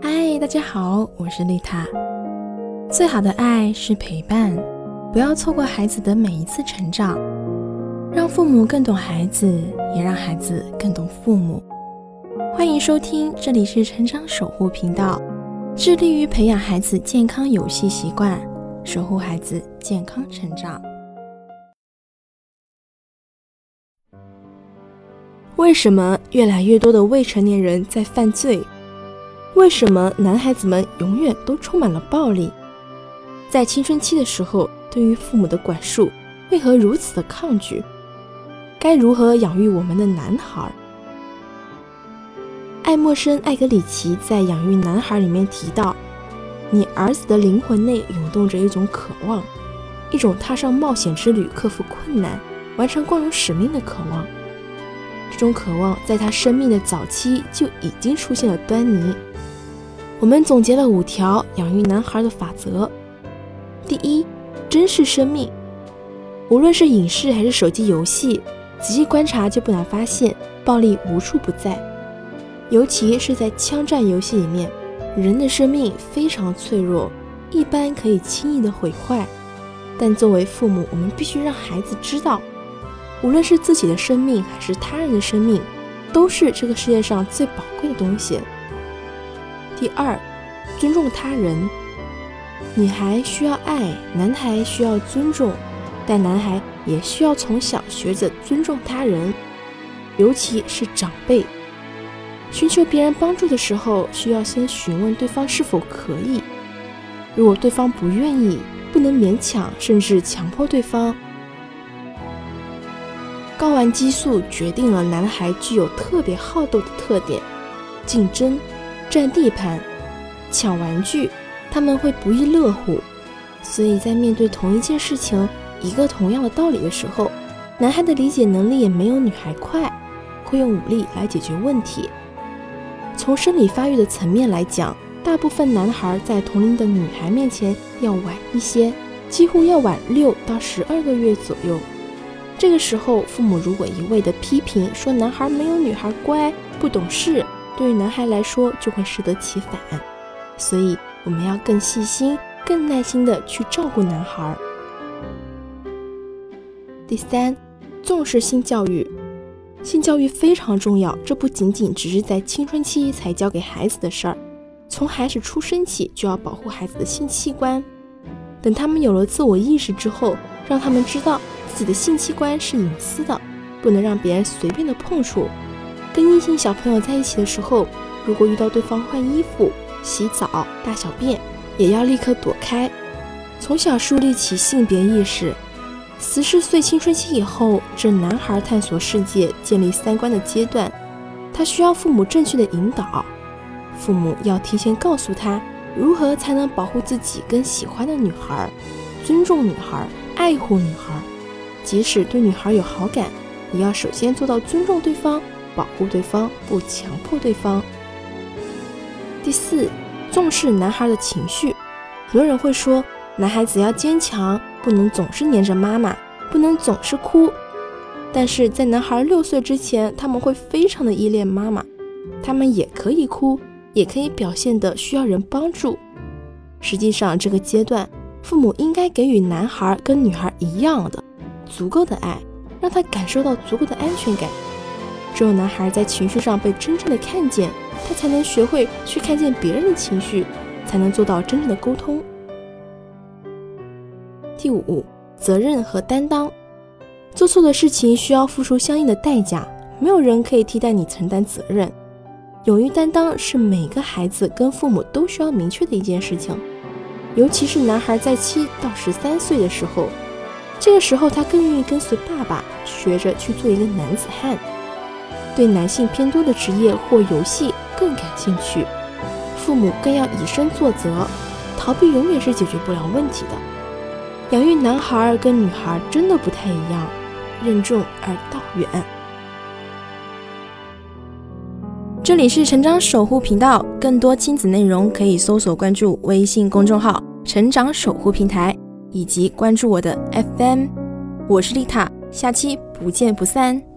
[0.00, 1.86] 嗨，大家好，我是丽塔。
[2.90, 4.56] 最好的爱是陪伴，
[5.12, 7.18] 不要错过孩子的每一次成长，
[8.10, 9.46] 让父母更懂孩子，
[9.94, 11.62] 也让孩子更懂父母。
[12.54, 15.20] 欢迎收听，这里是成长守护频道，
[15.76, 18.40] 致力于培养孩子健康游戏习惯，
[18.82, 20.80] 守护孩子健康成长。
[25.56, 28.62] 为什么越来越多的未成年人在犯罪？
[29.58, 32.48] 为什么男孩子们永远都充满了暴力？
[33.50, 36.12] 在青春期的时候，对于父母的管束
[36.52, 37.82] 为何如此的抗拒？
[38.78, 40.70] 该如何养育我们的男孩？
[42.84, 45.94] 爱默生·艾格里奇在《养育男孩》里面提到
[46.70, 49.42] ：“你儿子的灵魂内涌动着一种渴望，
[50.12, 52.38] 一种踏上冒险之旅、克服困难、
[52.76, 54.24] 完成光荣使命的渴望。”
[55.32, 59.12] 这种渴望在他生命的早期就已经出现了端倪。
[60.20, 62.90] 我们总结了五条养育男孩的法则：
[63.86, 64.26] 第一，
[64.68, 65.48] 珍视生命。
[66.48, 68.40] 无论是影视还是手机游戏，
[68.80, 71.80] 仔细观察就不难发现，暴力无处不在。
[72.68, 74.68] 尤其是在枪战游戏里面，
[75.16, 77.12] 人的生命非常脆弱，
[77.52, 79.24] 一般可以轻易的毁坏。
[80.00, 82.40] 但作为父母，我们必须让孩子知道。
[83.22, 85.60] 无论是自己的生命还是他人的生命，
[86.12, 88.40] 都是这个世界上最宝贵的东西。
[89.78, 90.18] 第二，
[90.78, 91.68] 尊重他人。
[92.74, 95.52] 女孩需要爱，男孩需要尊重，
[96.06, 99.32] 但男孩也需要从小学着尊重他人，
[100.16, 101.44] 尤其是长辈。
[102.50, 106.42] 寻求别人帮助的时候，需要先询问对方是否可以。
[107.36, 108.58] 如果对方不愿意，
[108.92, 111.14] 不能勉强，甚至强迫对方。
[113.58, 117.40] 睾丸激素决定了男孩具有特别好斗的特点，
[118.06, 118.58] 竞争、
[119.10, 119.80] 占地盘、
[120.50, 121.30] 抢玩具，
[121.70, 122.98] 他们会不亦乐乎。
[123.62, 125.48] 所以在面对同一件事情、
[125.80, 127.30] 一个同样的道理的时候，
[127.78, 129.90] 男孩的理解能力也没有女孩快，
[130.44, 132.08] 会用武力来解决问题。
[133.16, 138.92] 从生理发育的层面来讲，大部分男孩在同龄的女孩面前要晚一些，
[139.28, 141.78] 几乎要晚六到十二个月左右。
[142.56, 147.44] 这个时候，父母如果一味的批评说男孩没有女孩乖、不懂事，
[147.78, 149.78] 对于男孩来说就会适得其反。
[150.56, 154.56] 所以，我们要更细心、更耐心的去照顾男孩。
[157.06, 157.56] 第三，
[158.02, 159.08] 重视性教育。
[159.84, 164.36] 性教育非常重要，这不仅仅只是在青春期才教给孩子的事儿，
[164.88, 167.82] 从孩子出生起就要保护孩子的性器官。
[168.60, 170.36] 等他们有了自我意识之后，
[170.68, 171.40] 让他们知道。
[171.74, 173.40] 自己的性器官是隐私的，
[173.80, 175.46] 不能让别人随便的碰触。
[176.12, 177.86] 跟异性小朋友在一起的时候，
[178.26, 179.70] 如果遇到对方换衣服、
[180.02, 181.40] 洗澡、大小便，
[181.76, 182.90] 也要立刻躲开。
[183.60, 185.54] 从小树立起性别意识。
[186.20, 190.90] 十四岁青春期以后，这男孩探索世界、建立三观的阶段，
[191.52, 193.24] 他需要父母正确的引导。
[193.96, 195.60] 父母要提前告诉他，
[195.96, 198.68] 如何才能保护自己跟喜欢的女孩，
[199.24, 201.14] 尊重女孩，爱护女孩。
[201.84, 203.26] 即使对女孩有好感，
[203.72, 205.40] 也要首先做到尊重对方、
[205.78, 207.80] 保护对方，不强迫对方。
[209.44, 209.88] 第四，
[210.32, 211.72] 重视男孩的情绪。
[212.26, 213.04] 很多人会说，
[213.36, 216.16] 男孩子要坚强，不能总是黏着妈妈，
[216.50, 217.48] 不能总是哭。
[218.32, 221.84] 但是在男孩六岁之前，他们会非常的依恋妈妈，
[222.42, 223.60] 他们也可以哭，
[223.92, 225.96] 也可以表现的需要人帮助。
[226.80, 228.10] 实际上，这个阶段，
[228.42, 231.22] 父母应该给予男孩跟女孩一样的。
[231.66, 232.36] 足够的爱，
[232.80, 234.48] 让他感受到足够的安全感。
[235.34, 237.70] 只有男孩在情绪上被真正的看见，
[238.06, 240.44] 他才能学会去看见别人的情绪，
[240.86, 242.20] 才能做到真正的沟通。
[244.56, 245.04] 第五，
[245.36, 246.50] 责任和担当。
[247.34, 249.68] 做错的事情需要付出相应的代价，
[250.00, 251.90] 没有人可以替代你承担责任。
[252.64, 256.58] 勇于担当是每个孩子跟父母都需要明确的一件事情，
[257.36, 260.08] 尤其是男孩在七到十三岁的时候。
[260.80, 264.56] 这个时候，他更愿意跟随爸爸，学着去做一个男子汉，
[265.58, 268.86] 对男性偏多的职业或游戏更感兴趣。
[269.56, 271.26] 父母更要以身作则，
[271.76, 274.56] 逃避永远是解决不了问题的。
[274.56, 277.08] 养育男孩跟女孩真的不太一样，
[277.64, 278.88] 任重而道远。
[282.22, 288.72] 这里是成长守护频道，更多亲子内容可以搜索关注微信公众号“成长守护平台”。
[289.10, 290.16] 以及关注我的
[290.58, 290.86] FM，
[291.48, 293.87] 我是丽塔，下期不见不散。